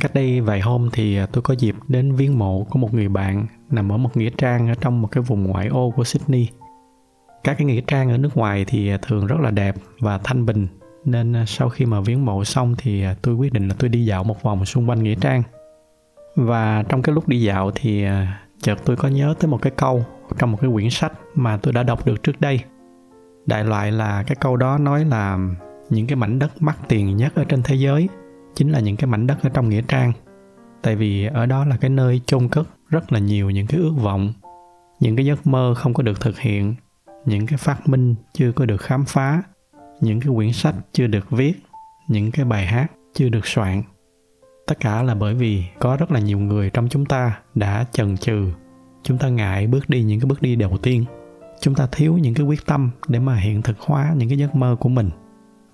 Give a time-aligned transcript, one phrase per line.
[0.00, 3.08] Cách đây vài hôm thì à, tôi có dịp đến viếng mộ của một người
[3.08, 6.48] bạn nằm ở một nghĩa trang ở trong một cái vùng ngoại ô của Sydney.
[7.44, 10.46] Các cái nghĩa trang ở nước ngoài thì à, thường rất là đẹp và thanh
[10.46, 10.68] bình
[11.04, 14.04] nên à, sau khi mà viếng mộ xong thì tôi quyết định là tôi đi
[14.04, 15.42] dạo một vòng xung quanh nghĩa trang.
[16.36, 18.04] Và trong cái lúc đi dạo thì
[18.62, 20.04] chợt tôi có nhớ tới một cái câu
[20.38, 22.60] trong một cái quyển sách mà tôi đã đọc được trước đây.
[23.46, 25.38] Đại loại là cái câu đó nói là,
[25.90, 28.08] những cái mảnh đất mắc tiền nhất ở trên thế giới
[28.54, 30.12] chính là những cái mảnh đất ở trong nghĩa trang.
[30.82, 33.94] Tại vì ở đó là cái nơi chôn cất rất là nhiều những cái ước
[34.02, 34.32] vọng,
[35.00, 36.74] những cái giấc mơ không có được thực hiện,
[37.24, 39.42] những cái phát minh chưa có được khám phá,
[40.00, 41.52] những cái quyển sách chưa được viết,
[42.08, 43.82] những cái bài hát chưa được soạn.
[44.66, 48.16] Tất cả là bởi vì có rất là nhiều người trong chúng ta đã chần
[48.16, 48.52] chừ.
[49.02, 51.04] Chúng ta ngại bước đi những cái bước đi đầu tiên.
[51.60, 54.54] Chúng ta thiếu những cái quyết tâm để mà hiện thực hóa những cái giấc
[54.54, 55.10] mơ của mình.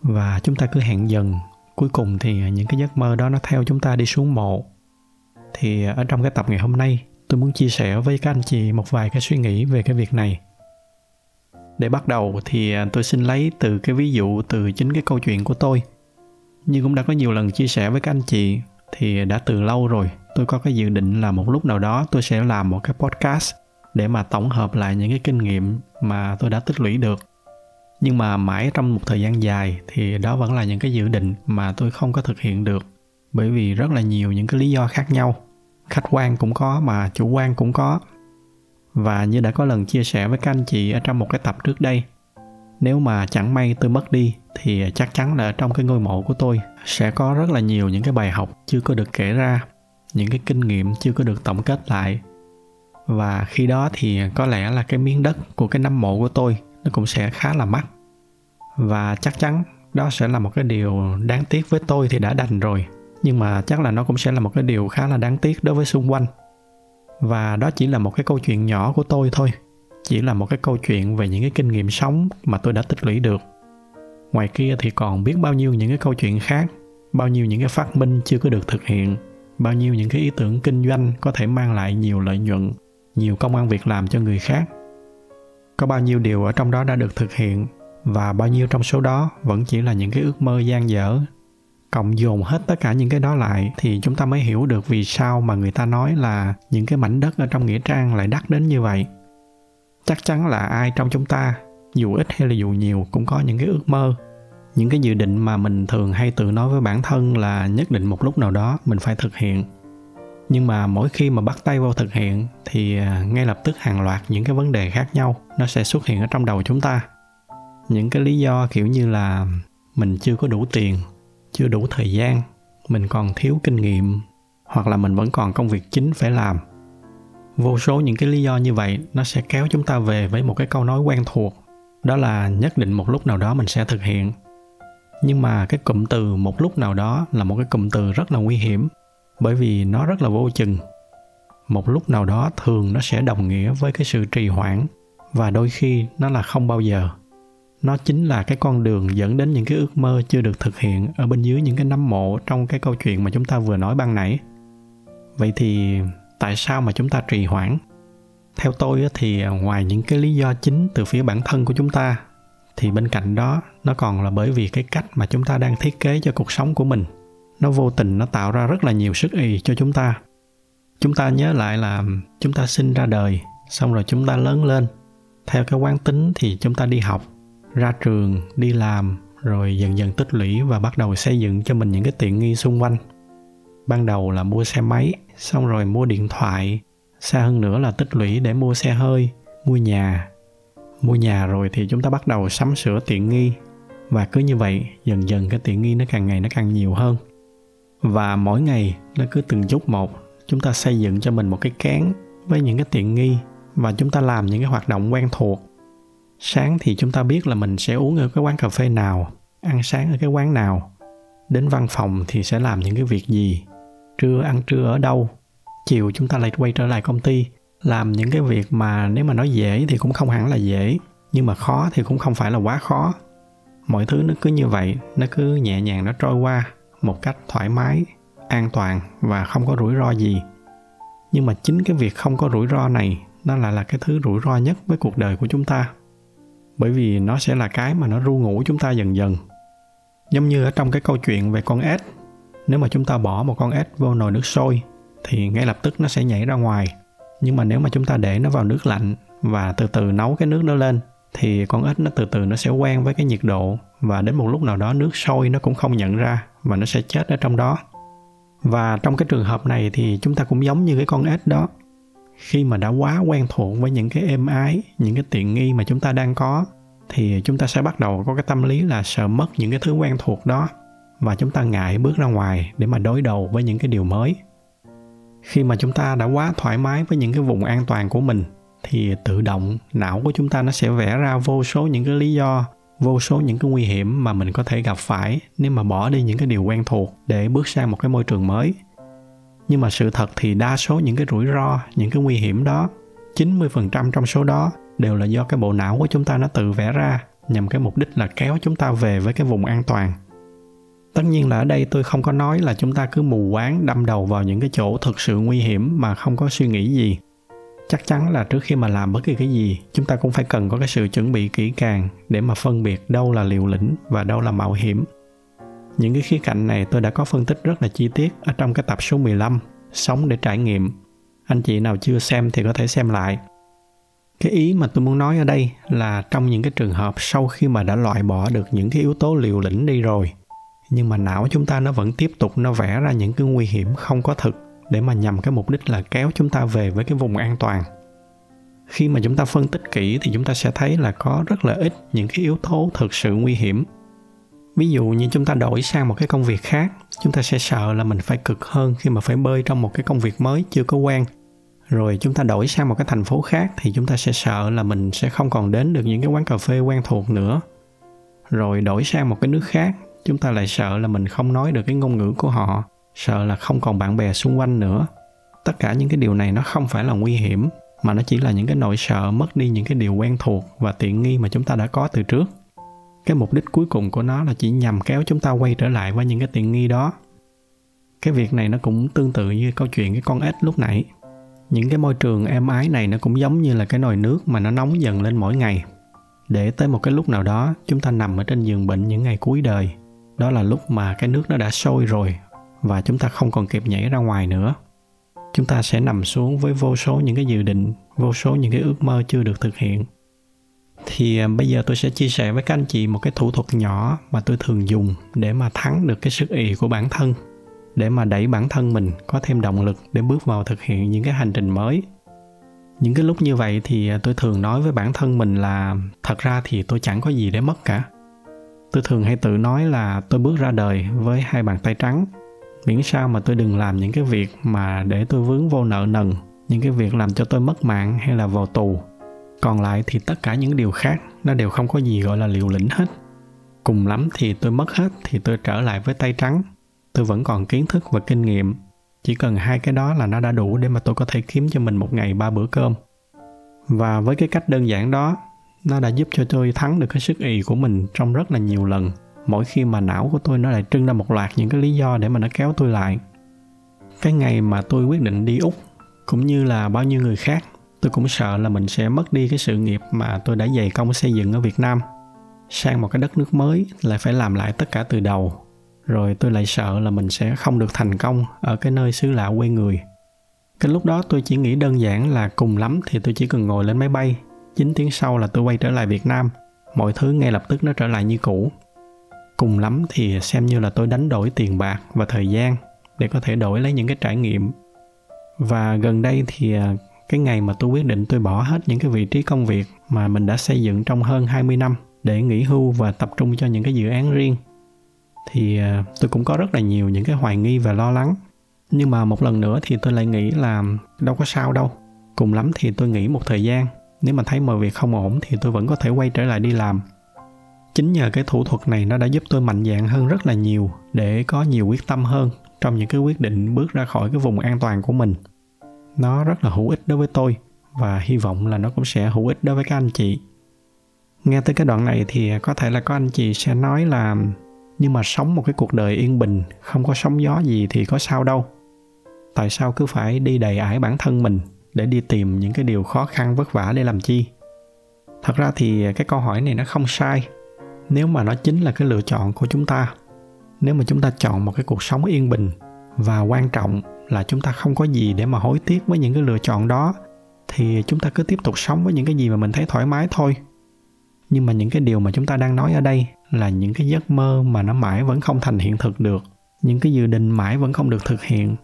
[0.02, 1.34] Và chúng ta cứ hẹn dần
[1.76, 4.34] cuối cùng thì à, những cái giấc mơ đó nó theo chúng ta đi xuống
[4.34, 4.64] mộ.
[5.54, 8.30] Thì à, ở trong cái tập ngày hôm nay, tôi muốn chia sẻ với các
[8.30, 10.40] anh chị một vài cái suy nghĩ về cái việc này.
[11.78, 15.02] Để bắt đầu thì à, tôi xin lấy từ cái ví dụ từ chính cái
[15.06, 15.82] câu chuyện của tôi.
[16.66, 18.60] Như cũng đã có nhiều lần chia sẻ với các anh chị,
[18.92, 22.06] thì đã từ lâu rồi, tôi có cái dự định là một lúc nào đó
[22.10, 23.54] tôi sẽ làm một cái podcast
[23.94, 27.18] để mà tổng hợp lại những cái kinh nghiệm mà tôi đã tích lũy được
[28.00, 31.08] nhưng mà mãi trong một thời gian dài thì đó vẫn là những cái dự
[31.08, 32.86] định mà tôi không có thực hiện được.
[33.32, 35.36] Bởi vì rất là nhiều những cái lý do khác nhau.
[35.90, 38.00] Khách quan cũng có mà chủ quan cũng có.
[38.94, 41.40] Và như đã có lần chia sẻ với các anh chị ở trong một cái
[41.44, 42.02] tập trước đây,
[42.80, 46.22] nếu mà chẳng may tôi mất đi thì chắc chắn là trong cái ngôi mộ
[46.22, 49.32] của tôi sẽ có rất là nhiều những cái bài học chưa có được kể
[49.32, 49.64] ra,
[50.14, 52.20] những cái kinh nghiệm chưa có được tổng kết lại.
[53.06, 56.28] Và khi đó thì có lẽ là cái miếng đất của cái nấm mộ của
[56.28, 57.86] tôi nó cũng sẽ khá là mắc.
[58.76, 59.62] Và chắc chắn
[59.94, 62.86] đó sẽ là một cái điều đáng tiếc với tôi thì đã đành rồi.
[63.22, 65.64] Nhưng mà chắc là nó cũng sẽ là một cái điều khá là đáng tiếc
[65.64, 66.26] đối với xung quanh.
[67.20, 69.52] Và đó chỉ là một cái câu chuyện nhỏ của tôi thôi.
[70.02, 72.82] Chỉ là một cái câu chuyện về những cái kinh nghiệm sống mà tôi đã
[72.82, 73.40] tích lũy được.
[74.32, 76.66] Ngoài kia thì còn biết bao nhiêu những cái câu chuyện khác,
[77.12, 79.16] bao nhiêu những cái phát minh chưa có được thực hiện,
[79.58, 82.72] bao nhiêu những cái ý tưởng kinh doanh có thể mang lại nhiều lợi nhuận,
[83.14, 84.64] nhiều công ăn việc làm cho người khác
[85.76, 87.66] có bao nhiêu điều ở trong đó đã được thực hiện,
[88.04, 91.20] và bao nhiêu trong số đó vẫn chỉ là những cái ước mơ gian dở?
[91.90, 94.88] Cộng dồn hết tất cả những cái đó lại thì chúng ta mới hiểu được
[94.88, 98.14] vì sao mà người ta nói là những cái mảnh đất ở trong nghĩa trang
[98.14, 99.06] lại đắt đến như vậy.
[100.04, 101.54] Chắc chắn là ai trong chúng ta,
[101.94, 104.14] dù ít hay là dù nhiều, cũng có những cái ước mơ.
[104.74, 107.90] Những cái dự định mà mình thường hay tự nói với bản thân là nhất
[107.90, 109.64] định một lúc nào đó mình phải thực hiện
[110.48, 113.76] nhưng mà mỗi khi mà bắt tay vào thực hiện thì à, ngay lập tức
[113.78, 116.62] hàng loạt những cái vấn đề khác nhau nó sẽ xuất hiện ở trong đầu
[116.62, 117.00] chúng ta.
[117.88, 119.46] Những cái lý do kiểu như là
[119.94, 120.98] mình chưa có đủ tiền,
[121.52, 122.42] chưa đủ thời gian,
[122.88, 124.20] mình còn thiếu kinh nghiệm,
[124.64, 126.58] hoặc là mình vẫn còn công việc chính phải làm.
[127.56, 130.42] Vô số những cái lý do như vậy nó sẽ kéo chúng ta về với
[130.42, 131.64] một cái câu nói quen thuộc,
[132.04, 134.32] đó là nhất định một lúc nào đó mình sẽ thực hiện.
[135.22, 138.32] Nhưng mà cái cụm từ một lúc nào đó là một cái cụm từ rất
[138.32, 138.88] là nguy hiểm
[139.40, 140.78] bởi vì nó rất là vô chừng.
[141.68, 144.86] Một lúc nào đó thường nó sẽ đồng nghĩa với cái sự trì hoãn,
[145.32, 147.08] và đôi khi nó là không bao giờ.
[147.82, 150.78] Nó chính là cái con đường dẫn đến những cái ước mơ chưa được thực
[150.78, 153.58] hiện ở bên dưới những cái nấm mộ trong cái câu chuyện mà chúng ta
[153.58, 154.38] vừa nói ban nãy.
[155.36, 155.98] Vậy thì
[156.40, 157.78] tại sao mà chúng ta trì hoãn?
[158.56, 161.74] Theo tôi thì à, ngoài những cái lý do chính từ phía bản thân của
[161.76, 162.20] chúng ta,
[162.76, 165.76] thì bên cạnh đó nó còn là bởi vì cái cách mà chúng ta đang
[165.76, 167.04] thiết kế cho cuộc sống của mình
[167.60, 170.20] nó vô tình nó tạo ra rất là nhiều sức ý cho chúng ta.
[171.00, 172.04] Chúng ta nhớ lại là
[172.40, 174.86] chúng ta sinh ra đời, xong rồi chúng ta lớn lên.
[175.46, 177.22] Theo cái quán tính thì chúng ta đi học,
[177.74, 181.74] ra trường, đi làm, rồi dần dần tích lũy và bắt đầu xây dựng cho
[181.74, 182.96] mình những cái tiện nghi xung quanh.
[183.86, 186.80] Ban đầu là mua xe máy, xong rồi mua điện thoại,
[187.20, 189.30] xa hơn nữa là tích lũy để mua xe hơi,
[189.64, 190.28] mua nhà.
[191.02, 193.52] Mua nhà rồi thì chúng ta bắt đầu sắm sửa tiện nghi,
[194.10, 196.94] và cứ như vậy, dần dần cái tiện nghi nó càng ngày nó càng nhiều
[196.94, 197.16] hơn
[198.12, 200.12] và mỗi ngày nó cứ từng chút một,
[200.46, 202.12] chúng ta xây dựng cho mình một cái cán
[202.46, 203.36] với những cái tiện nghi
[203.74, 205.62] và chúng ta làm những cái hoạt động quen thuộc.
[206.38, 209.32] Sáng thì chúng ta biết là mình sẽ uống ở cái quán cà phê nào,
[209.60, 210.92] ăn sáng ở cái quán nào.
[211.48, 213.64] Đến văn phòng thì sẽ làm những cái việc gì?
[214.18, 215.28] Trưa ăn trưa ở đâu?
[215.86, 217.46] Chiều chúng ta lại quay trở lại công ty,
[217.82, 220.98] làm những cái việc mà nếu mà nói dễ thì cũng không hẳn là dễ,
[221.32, 223.14] nhưng mà khó thì cũng không phải là quá khó.
[223.86, 226.64] Mọi thứ nó cứ như vậy, nó cứ nhẹ nhàng, nó trôi qua
[227.06, 228.04] một cách thoải mái,
[228.48, 230.42] an toàn và không có rủi ro gì.
[231.32, 234.20] Nhưng mà chính cái việc không có rủi ro này, nó lại là cái thứ
[234.24, 235.90] rủi ro nhất với cuộc đời của chúng ta.
[236.78, 239.36] Bởi vì nó sẽ là cái mà nó ru ngủ chúng ta dần dần.
[240.30, 242.00] Giống như ở trong cái câu chuyện về con ếch
[242.66, 244.82] nếu mà chúng ta bỏ một con ếch vô nồi nước sôi,
[245.24, 246.86] thì ngay lập tức nó sẽ nhảy ra ngoài.
[247.40, 250.36] Nhưng mà nếu mà chúng ta để nó vào nước lạnh và từ từ nấu
[250.36, 251.00] cái nước đó lên,
[251.34, 254.34] thì con ếch nó từ từ nó sẽ quen với cái nhiệt độ và đến
[254.34, 257.28] một lúc nào đó nước sôi nó cũng không nhận ra và nó sẽ chết
[257.28, 257.78] ở trong đó.
[258.62, 261.46] Và trong cái trường hợp này thì chúng ta cũng giống như cái con ếch
[261.46, 261.68] đó.
[262.36, 265.72] Khi mà đã quá quen thuộc với những cái êm ái, những cái tiện nghi
[265.72, 266.66] mà chúng ta đang có,
[267.08, 269.80] thì chúng ta sẽ bắt đầu có cái tâm lý là sợ mất những cái
[269.82, 270.68] thứ quen thuộc đó.
[271.20, 274.04] Và chúng ta ngại bước ra ngoài để mà đối đầu với những cái điều
[274.04, 274.34] mới.
[275.42, 278.20] Khi mà chúng ta đã quá thoải mái với những cái vùng an toàn của
[278.20, 278.44] mình,
[278.82, 282.14] thì tự động não của chúng ta nó sẽ vẽ ra vô số những cái
[282.14, 282.64] lý do
[283.00, 286.08] vô số những cái nguy hiểm mà mình có thể gặp phải nếu mà bỏ
[286.08, 288.74] đi những cái điều quen thuộc để bước sang một cái môi trường mới.
[289.68, 292.64] Nhưng mà sự thật thì đa số những cái rủi ro, những cái nguy hiểm
[292.64, 292.88] đó
[293.36, 296.72] 90% trong số đó đều là do cái bộ não của chúng ta nó tự
[296.72, 299.82] vẽ ra nhằm cái mục đích là kéo chúng ta về với cái vùng an
[299.86, 300.12] toàn.
[301.14, 303.86] Tất nhiên là ở đây tôi không có nói là chúng ta cứ mù quáng
[303.86, 306.94] đâm đầu vào những cái chỗ thực sự nguy hiểm mà không có suy nghĩ
[306.94, 307.18] gì
[307.88, 310.44] chắc chắn là trước khi mà làm bất kỳ cái gì, chúng ta cũng phải
[310.44, 313.66] cần có cái sự chuẩn bị kỹ càng để mà phân biệt đâu là liều
[313.66, 315.04] lĩnh và đâu là mạo hiểm
[315.98, 318.52] những cái khía cạnh này tôi đã có phân tích rất là chi tiết ở
[318.52, 319.58] trong cái tập số 15
[319.92, 320.90] Sống để trải nghiệm.
[321.46, 323.38] Anh chị nào chưa xem thì có thể xem lại.
[324.40, 327.48] Cái ý mà tôi muốn nói ở đây là trong những cái trường hợp sau
[327.48, 330.32] khi mà đã loại bỏ được những cái yếu tố liều lĩnh đi rồi,
[330.90, 333.66] nhưng mà não chúng ta nó vẫn tiếp tục nó vẽ ra những cái nguy
[333.66, 336.90] hiểm không có thực để mà nhằm cái mục đích là kéo chúng ta về
[336.90, 337.82] với cái vùng an toàn.
[338.86, 341.64] Khi mà chúng ta phân tích kỹ thì chúng ta sẽ thấy là có rất
[341.64, 343.84] là ít những cái yếu tố thực sự nguy hiểm.
[344.76, 346.92] Ví dụ như chúng ta đổi sang một cái công việc khác,
[347.22, 349.94] chúng ta sẽ sợ là mình phải cực hơn khi mà phải bơi trong một
[349.94, 351.24] cái công việc mới chưa có quen.
[351.88, 354.70] Rồi chúng ta đổi sang một cái thành phố khác thì chúng ta sẽ sợ
[354.70, 357.60] là mình sẽ không còn đến được những cái quán cà phê quen thuộc nữa.
[358.50, 359.92] Rồi đổi sang một cái nước khác,
[360.24, 362.84] chúng ta lại sợ là mình không nói được cái ngôn ngữ của họ
[363.16, 365.06] sợ là không còn bạn bè xung quanh nữa.
[365.64, 367.68] Tất cả những cái điều này nó không phải là nguy hiểm,
[368.02, 370.64] mà nó chỉ là những cái nỗi sợ mất đi những cái điều quen thuộc
[370.78, 372.44] và tiện nghi mà chúng ta đã có từ trước.
[373.26, 375.88] Cái mục đích cuối cùng của nó là chỉ nhằm kéo chúng ta quay trở
[375.88, 377.12] lại với những cái tiện nghi đó.
[378.22, 381.04] Cái việc này nó cũng tương tự như câu chuyện cái con ếch lúc nãy.
[381.70, 384.48] Những cái môi trường êm ái này nó cũng giống như là cái nồi nước
[384.48, 385.84] mà nó nóng dần lên mỗi ngày.
[386.48, 389.22] Để tới một cái lúc nào đó, chúng ta nằm ở trên giường bệnh những
[389.22, 389.90] ngày cuối đời.
[390.38, 392.38] Đó là lúc mà cái nước nó đã sôi rồi
[392.86, 394.74] và chúng ta không còn kịp nhảy ra ngoài nữa.
[395.52, 398.72] Chúng ta sẽ nằm xuống với vô số những cái dự định, vô số những
[398.72, 400.04] cái ước mơ chưa được thực hiện.
[401.06, 403.50] Thì à, bây giờ tôi sẽ chia sẻ với các anh chị một cái thủ
[403.50, 407.08] thuật nhỏ mà tôi thường dùng để mà thắng được cái sức ì của bản
[407.08, 407.34] thân,
[407.96, 411.10] để mà đẩy bản thân mình có thêm động lực để bước vào thực hiện
[411.10, 412.02] những cái hành trình mới.
[413.00, 415.96] Những cái lúc như vậy thì à, tôi thường nói với bản thân mình là,
[416.22, 418.02] thật ra thì tôi chẳng có gì để mất cả.
[418.92, 422.26] Tôi thường hay tự nói là tôi bước ra đời với hai bàn tay trắng
[422.86, 426.06] miễn sao mà tôi đừng làm những cái việc mà để tôi vướng vô nợ
[426.08, 426.32] nần,
[426.68, 429.00] những cái việc làm cho tôi mất mạng hay là vào tù.
[429.60, 432.46] Còn lại thì tất cả những điều khác nó đều không có gì gọi là
[432.46, 433.06] liều lĩnh hết.
[433.84, 436.62] Cùng lắm thì tôi mất hết thì tôi trở lại với tay trắng.
[437.12, 438.74] Tôi vẫn còn kiến thức và kinh nghiệm.
[439.24, 441.68] Chỉ cần hai cái đó là nó đã đủ để mà tôi có thể kiếm
[441.68, 442.94] cho mình một ngày ba bữa cơm.
[443.88, 445.36] Và với cái cách đơn giản đó,
[445.84, 448.58] nó đã giúp cho tôi thắng được cái sức ì của mình trong rất là
[448.58, 449.10] nhiều lần
[449.46, 451.94] mỗi khi mà não của tôi nó lại trưng ra một loạt những cái lý
[451.94, 453.18] do để mà nó kéo tôi lại.
[454.22, 455.74] Cái ngày mà tôi quyết định đi úc,
[456.26, 457.64] cũng như là bao nhiêu người khác,
[458.00, 460.90] tôi cũng sợ là mình sẽ mất đi cái sự nghiệp mà tôi đã dày
[460.90, 462.00] công xây dựng ở việt nam.
[462.70, 465.60] Sang một cái đất nước mới, lại phải làm lại tất cả từ đầu.
[466.06, 469.32] Rồi tôi lại sợ là mình sẽ không được thành công ở cái nơi xứ
[469.32, 470.00] lạ quê người.
[470.80, 473.66] Cái lúc đó tôi chỉ nghĩ đơn giản là cùng lắm thì tôi chỉ cần
[473.66, 474.36] ngồi lên máy bay.
[474.76, 476.50] 9 tiếng sau là tôi quay trở lại Việt Nam.
[476.94, 478.72] Mọi thứ ngay lập tức nó trở lại như cũ
[479.56, 482.76] cùng lắm thì xem như là tôi đánh đổi tiền bạc và thời gian
[483.18, 484.70] để có thể đổi lấy những cái trải nghiệm.
[485.58, 486.94] Và gần đây thì à,
[487.28, 489.86] cái ngày mà tôi quyết định tôi bỏ hết những cái vị trí công việc
[490.08, 493.56] mà mình đã xây dựng trong hơn 20 năm để nghỉ hưu và tập trung
[493.56, 494.56] cho những cái dự án riêng,
[495.50, 498.34] thì à, tôi cũng có rất là nhiều những cái hoài nghi và lo lắng.
[498.90, 500.82] Nhưng mà một lần nữa thì tôi lại nghĩ là
[501.20, 501.90] đâu có sao đâu.
[502.36, 503.86] Cùng lắm thì tôi nghỉ một thời gian.
[504.22, 506.60] Nếu mà thấy mọi việc không ổn thì tôi vẫn có thể quay trở lại
[506.60, 507.00] đi làm
[507.96, 510.52] chính nhờ cái thủ thuật này nó đã giúp tôi mạnh dạn hơn rất là
[510.52, 512.50] nhiều để có nhiều quyết tâm hơn
[512.80, 515.34] trong những cái quyết định bước ra khỏi cái vùng an toàn của mình.
[516.16, 517.56] Nó rất là hữu ích đối với tôi
[518.00, 520.40] và hy vọng là nó cũng sẽ hữu ích đối với các anh chị.
[521.44, 524.36] Nghe tới cái đoạn này thì có thể là có anh chị sẽ nói là,
[524.98, 528.04] nhưng mà sống một cái cuộc đời yên bình, không có sóng gió gì thì
[528.04, 528.66] có sao đâu.
[529.54, 531.60] Tại sao cứ phải đi đầy ải bản thân mình
[531.94, 534.46] để đi tìm những cái điều khó khăn vất vả để làm chi?
[535.42, 537.48] Thật ra thì cái câu hỏi này nó không sai
[538.08, 540.14] nếu mà nó chính là cái lựa chọn của chúng ta,
[540.80, 542.70] nếu mà chúng ta chọn một cái cuộc sống yên bình
[543.16, 546.34] và quan trọng là chúng ta không có gì để mà hối tiếc với những
[546.34, 547.14] cái lựa chọn đó,
[547.68, 550.06] thì chúng ta cứ tiếp tục sống với những cái gì mà mình thấy thoải
[550.06, 550.56] mái thôi.
[551.50, 554.08] Nhưng mà những cái điều mà chúng ta đang nói ở đây là những cái
[554.08, 556.42] giấc mơ mà nó mãi vẫn không thành hiện thực được,
[556.82, 558.76] những cái dự định mãi vẫn không được thực hiện,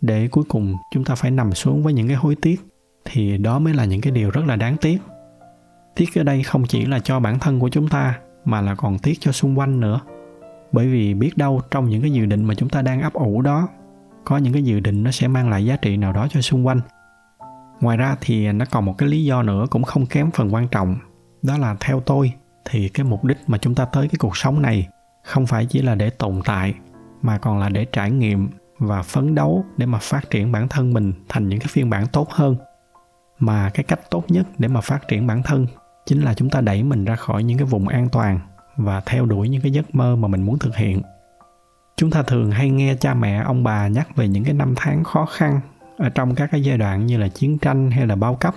[0.00, 2.60] để cuối cùng chúng ta phải nằm xuống với những cái hối tiếc,
[3.04, 4.98] thì đó mới là những cái điều rất là đáng tiếc.
[5.94, 8.98] Tiếc ở đây không chỉ là cho bản thân của chúng ta mà là còn
[8.98, 10.00] tiếc cho xung quanh nữa.
[10.72, 13.42] Bởi vì biết đâu trong những cái dự định mà chúng ta đang ấp ủ
[13.42, 13.68] đó,
[14.24, 16.66] có những cái dự định nó sẽ mang lại giá trị nào đó cho xung
[16.66, 16.80] quanh.
[17.80, 20.68] Ngoài ra thì nó còn một cái lý do nữa cũng không kém phần quan
[20.68, 20.96] trọng,
[21.42, 22.32] đó là theo tôi
[22.64, 24.88] thì cái mục đích mà chúng ta tới cái cuộc sống này
[25.24, 26.74] không phải chỉ là để tồn tại,
[27.22, 30.92] mà còn là để trải nghiệm và phấn đấu để mà phát triển bản thân
[30.92, 32.56] mình thành những cái phiên bản tốt hơn.
[33.38, 35.66] Mà cái cách tốt nhất để mà phát triển bản thân
[36.06, 38.40] chính là chúng ta đẩy mình ra khỏi những cái vùng an toàn
[38.76, 41.02] và theo đuổi những cái giấc mơ mà mình muốn thực hiện.
[41.96, 45.04] Chúng ta thường hay nghe cha mẹ, ông bà nhắc về những cái năm tháng
[45.04, 45.60] khó khăn
[45.98, 48.54] ở trong các cái giai đoạn như là chiến tranh hay là bao cấp.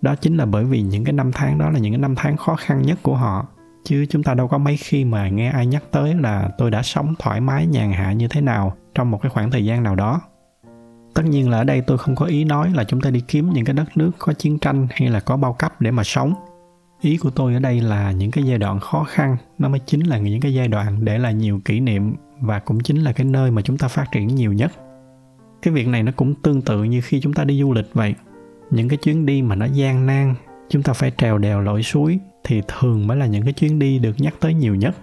[0.00, 2.36] Đó chính là bởi vì những cái năm tháng đó là những cái năm tháng
[2.36, 3.46] khó khăn nhất của họ,
[3.84, 6.82] chứ chúng ta đâu có mấy khi mà nghe ai nhắc tới là tôi đã
[6.82, 9.94] sống thoải mái, nhàn hạ như thế nào trong một cái khoảng thời gian nào
[9.94, 10.20] đó.
[11.14, 13.50] Tất nhiên là ở đây tôi không có ý nói là chúng ta đi kiếm
[13.52, 16.34] những cái đất nước có chiến tranh hay là có bao cấp để mà sống
[17.00, 20.06] ý của tôi ở đây là những cái giai đoạn khó khăn, nó mới chính
[20.06, 23.26] là những cái giai đoạn để lại nhiều kỷ niệm và cũng chính là cái
[23.26, 24.72] nơi mà chúng ta phát triển nhiều nhất.
[25.62, 28.14] Cái việc này nó cũng tương tự như khi chúng ta đi du lịch vậy.
[28.70, 30.34] Những cái chuyến đi mà nó gian nan,
[30.68, 33.98] chúng ta phải trèo đèo lội suối thì thường mới là những cái chuyến đi
[33.98, 34.96] được nhắc tới nhiều nhất.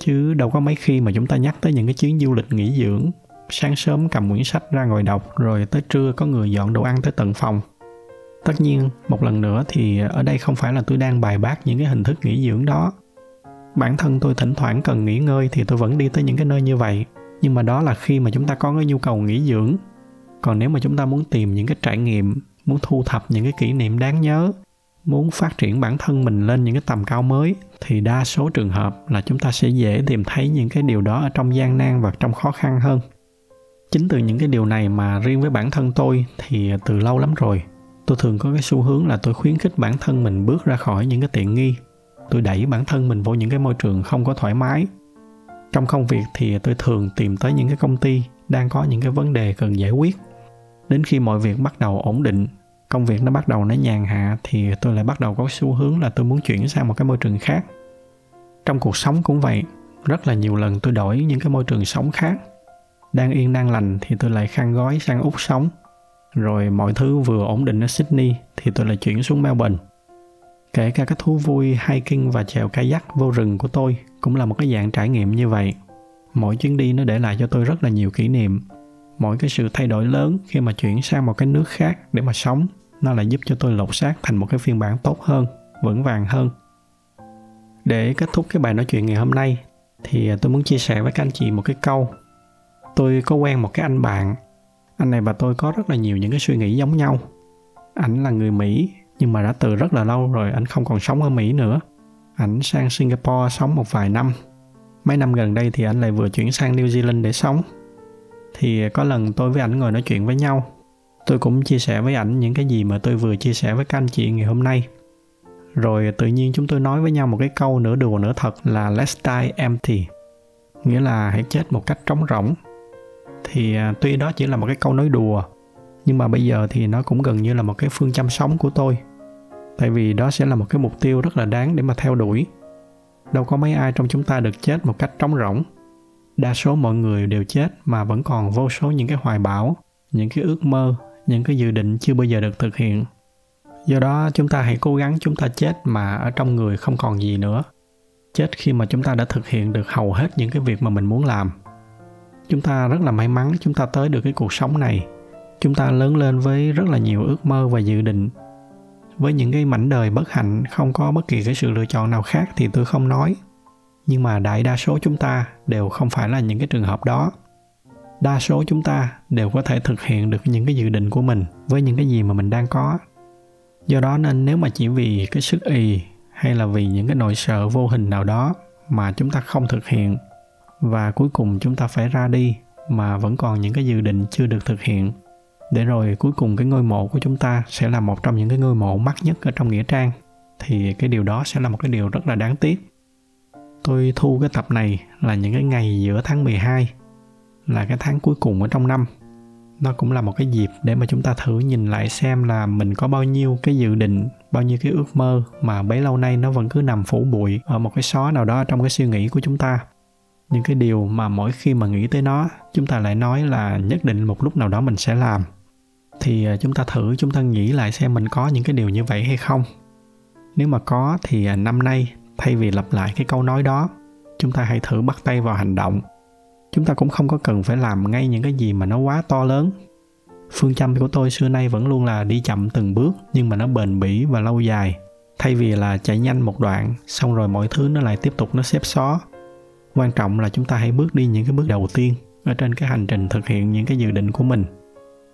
[0.00, 2.52] Chứ đâu có mấy khi mà chúng ta nhắc tới những cái chuyến du lịch
[2.52, 3.10] nghỉ dưỡng,
[3.50, 6.82] sáng sớm cầm quyển sách ra ngồi đọc, rồi tới trưa có người dọn đồ
[6.82, 7.60] ăn tới tận phòng
[8.46, 11.66] tất nhiên, một lần nữa thì ở đây không phải là tôi đang bài bác
[11.66, 12.92] những cái hình thức nghỉ dưỡng đó.
[13.74, 16.46] Bản thân tôi thỉnh thoảng cần nghỉ ngơi thì tôi vẫn đi tới những cái
[16.46, 17.04] nơi như vậy.
[17.42, 19.76] Nhưng mà đó là khi mà chúng ta có cái nhu cầu nghỉ dưỡng.
[20.42, 23.44] Còn nếu mà chúng ta muốn tìm những cái trải nghiệm, muốn thu thập những
[23.44, 24.52] cái kỷ niệm đáng nhớ,
[25.04, 28.48] muốn phát triển bản thân mình lên những cái tầm cao mới, thì đa số
[28.48, 31.54] trường hợp là chúng ta sẽ dễ tìm thấy những cái điều đó ở trong
[31.54, 33.00] gian nan và trong khó khăn hơn.
[33.90, 37.18] Chính từ những cái điều này mà riêng với bản thân tôi thì từ lâu
[37.18, 37.62] lắm rồi
[38.06, 40.76] tôi thường có cái xu hướng là tôi khuyến khích bản thân mình bước ra
[40.76, 41.74] khỏi những cái tiện nghi.
[42.30, 44.86] Tôi đẩy bản thân mình vô những cái môi trường không có thoải mái.
[45.72, 49.00] Trong công việc thì tôi thường tìm tới những cái công ty đang có những
[49.00, 50.16] cái vấn đề cần giải quyết.
[50.88, 52.46] Đến khi mọi việc bắt đầu ổn định,
[52.88, 55.74] công việc nó bắt đầu nó nhàn hạ thì tôi lại bắt đầu có xu
[55.74, 57.64] hướng là tôi muốn chuyển sang một cái môi trường khác.
[58.66, 59.62] Trong cuộc sống cũng vậy,
[60.04, 62.38] rất là nhiều lần tôi đổi những cái môi trường sống khác.
[63.12, 65.68] Đang yên, đang lành thì tôi lại khăn gói sang úc sống
[66.34, 69.76] rồi mọi thứ vừa ổn định ở sydney thì tôi lại chuyển xuống melbourne.
[70.72, 74.46] Kể cả các thú vui, hiking và chèo kayak vô rừng của tôi cũng là
[74.46, 75.74] một cái dạng trải nghiệm như vậy.
[76.34, 78.60] Mỗi chuyến đi nó để lại cho tôi rất là nhiều kỷ niệm.
[79.18, 82.22] Mỗi cái sự thay đổi lớn khi mà chuyển sang một cái nước khác để
[82.22, 82.66] mà sống,
[83.00, 85.46] nó lại giúp cho tôi lột xác thành một cái phiên bản tốt hơn,
[85.82, 86.50] vững vàng hơn.
[87.84, 89.58] Để kết thúc cái bài nói chuyện ngày hôm nay
[90.04, 92.08] thì tôi muốn chia sẻ với các anh chị một cái câu.
[92.96, 94.34] Tôi có quen một cái anh bạn
[94.96, 97.18] anh này và tôi có rất là nhiều những cái suy nghĩ giống nhau.
[97.94, 101.00] Ảnh là người mỹ, nhưng mà đã từ rất là lâu rồi ảnh không còn
[101.00, 101.80] sống ở mỹ nữa.
[102.36, 104.32] Ảnh sang singapore sống một vài năm.
[105.04, 107.62] Mấy năm gần đây thì ảnh lại vừa chuyển sang new zealand để sống.
[108.58, 110.66] Thì có lần tôi với ảnh ngồi nói chuyện với nhau.
[111.26, 113.84] Tôi cũng chia sẻ với ảnh những cái gì mà tôi vừa chia sẻ với
[113.84, 114.86] các anh chị ngày hôm nay.
[115.74, 118.54] Rồi tự nhiên chúng tôi nói với nhau một cái câu nửa đùa nửa thật
[118.64, 120.06] là let's die empty
[120.86, 122.54] nghĩa là hãy chết một cách trống rỗng
[123.50, 125.42] thì à, tuy đó chỉ là một cái câu nói đùa,
[126.04, 128.58] nhưng mà bây giờ thì nó cũng gần như là một cái phương châm sống
[128.58, 128.98] của tôi.
[129.78, 132.14] Tại vì đó sẽ là một cái mục tiêu rất là đáng để mà theo
[132.14, 132.46] đuổi.
[133.32, 135.62] Đâu có mấy ai trong chúng ta được chết một cách trống rỗng.
[136.36, 139.76] Đa số mọi người đều chết mà vẫn còn vô số những cái hoài bão,
[140.12, 140.94] những cái ước mơ,
[141.26, 143.04] những cái dự định chưa bao giờ được thực hiện.
[143.86, 146.96] Do đó chúng ta hãy cố gắng chúng ta chết mà ở trong người không
[146.96, 147.62] còn gì nữa.
[148.34, 150.90] Chết khi mà chúng ta đã thực hiện được hầu hết những cái việc mà
[150.90, 151.50] mình muốn làm
[152.48, 155.06] chúng ta rất là may mắn chúng ta tới được cái cuộc sống này.
[155.60, 158.28] Chúng ta lớn lên với rất là nhiều ước mơ và dự định.
[159.18, 162.10] Với những cái mảnh đời bất hạnh, không có bất kỳ cái sự lựa chọn
[162.10, 163.36] nào khác thì tôi không nói.
[164.06, 167.04] Nhưng mà đại đa số chúng ta đều không phải là những cái trường hợp
[167.04, 167.32] đó.
[168.20, 171.22] Đa số chúng ta đều có thể thực hiện được những cái dự định của
[171.22, 172.98] mình với những cái gì mà mình đang có.
[173.86, 176.00] Do đó nên nếu mà chỉ vì cái sức ì
[176.32, 178.54] hay là vì những cái nỗi sợ vô hình nào đó
[178.88, 180.16] mà chúng ta không thực hiện
[180.80, 182.56] và cuối cùng chúng ta phải ra đi
[182.88, 185.12] mà vẫn còn những cái dự định chưa được thực hiện.
[185.72, 188.48] Để rồi cuối cùng cái ngôi mộ của chúng ta sẽ là một trong những
[188.48, 190.10] cái ngôi mộ mắc nhất ở trong nghĩa trang.
[190.58, 192.92] Thì cái điều đó sẽ là một cái điều rất là đáng tiếc.
[193.84, 196.90] Tôi thu cái tập này là những cái ngày giữa tháng 12
[197.66, 199.06] là cái tháng cuối cùng ở trong năm.
[199.80, 202.66] Nó cũng là một cái dịp để mà chúng ta thử nhìn lại xem là
[202.66, 206.16] mình có bao nhiêu cái dự định, bao nhiêu cái ước mơ mà bấy lâu
[206.16, 208.90] nay nó vẫn cứ nằm phủ bụi ở một cái xó nào đó trong cái
[208.90, 209.80] suy nghĩ của chúng ta
[210.50, 213.76] những cái điều mà mỗi khi mà nghĩ tới nó, chúng ta lại nói là
[213.76, 215.42] nhất định một lúc nào đó mình sẽ làm.
[216.20, 218.88] Thì à, chúng ta thử, chúng ta nghĩ lại xem mình có những cái điều
[218.88, 219.62] như vậy hay không.
[220.56, 223.88] Nếu mà có thì à, năm nay, thay vì lặp lại cái câu nói đó,
[224.38, 226.00] chúng ta hãy thử bắt tay vào hành động.
[226.72, 229.22] Chúng ta cũng không có cần phải làm ngay những cái gì mà nó quá
[229.28, 229.70] to lớn.
[230.52, 233.56] Phương châm của tôi xưa nay vẫn luôn là đi chậm từng bước, nhưng mà
[233.56, 234.96] nó bền bỉ và lâu dài.
[235.38, 238.54] Thay vì là chạy nhanh một đoạn, xong rồi mọi thứ nó lại tiếp tục
[238.54, 239.20] nó xếp xó
[239.96, 242.74] quan trọng là chúng ta hãy bước đi những cái bước đầu tiên ở trên
[242.74, 244.64] cái hành trình thực hiện những cái dự định của mình.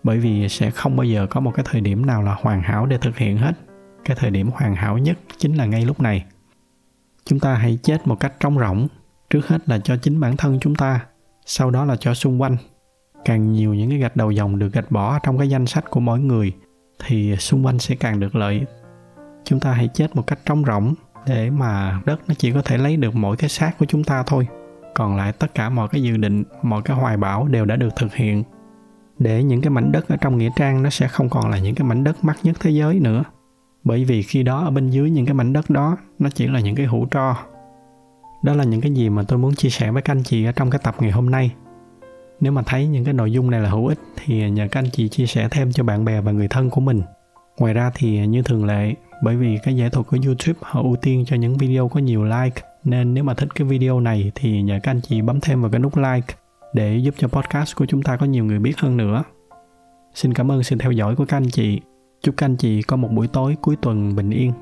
[0.03, 2.87] Bởi vì sẽ không bao giờ có một cái thời điểm nào là hoàn hảo
[2.87, 3.53] để thực hiện hết.
[4.05, 6.25] Cái thời điểm hoàn hảo nhất chính là ngay lúc này.
[7.25, 8.89] Chúng ta hãy chết một cách trống rỗng.
[9.31, 11.07] Trước hết là cho chính bản thân chúng ta,
[11.47, 12.57] sau đó là cho xung quanh.
[13.25, 16.01] Càng nhiều những cái gạch đầu dòng được gạch bỏ trong cái danh sách của
[16.01, 16.53] mỗi người,
[17.07, 18.67] thì xung quanh sẽ càng được lợi.
[19.45, 20.95] Chúng ta hãy chết một cách trống rỗng
[21.27, 24.23] để mà đất nó chỉ có thể lấy được mỗi cái xác của chúng ta
[24.27, 24.47] thôi.
[24.95, 27.97] Còn lại tất cả mọi cái dự định, mọi cái hoài bão đều đã được
[27.97, 28.45] thực hiện.
[29.19, 31.75] Để những cái mảnh đất ở trong nghĩa trang nó sẽ không còn là những
[31.75, 33.25] cái mảnh đất mắc nhất thế giới nữa.
[33.85, 36.61] Bởi vì khi đó ở bên dưới những cái mảnh đất đó, nó chỉ là
[36.61, 37.37] những cái hũ tro.
[38.43, 40.53] Đó là những cái gì mà tôi muốn chia sẻ với các anh chị ở
[40.53, 41.55] trong cái tập ngày hôm nay.
[42.41, 44.91] Nếu mà thấy những cái nội dung này là hữu ích, thì nhờ các anh
[44.93, 47.03] chị chia sẻ thêm cho bạn bè và người thân của mình
[47.59, 50.97] ngoài ra thì như thường lệ, bởi vì cái giải thuật của youtube họ ưu
[50.97, 54.63] tiên cho những video có nhiều like, nên nếu mà thích cái video này thì
[54.63, 56.35] nhờ các anh chị bấm thêm vào cái nút like
[56.73, 59.23] để giúp cho podcast của chúng ta có nhiều người biết hơn nữa.
[60.15, 61.81] Xin cảm ơn sự theo dõi của các anh chị.
[62.23, 64.53] Chúc các anh chị có một buổi tối cuối tuần bình yên.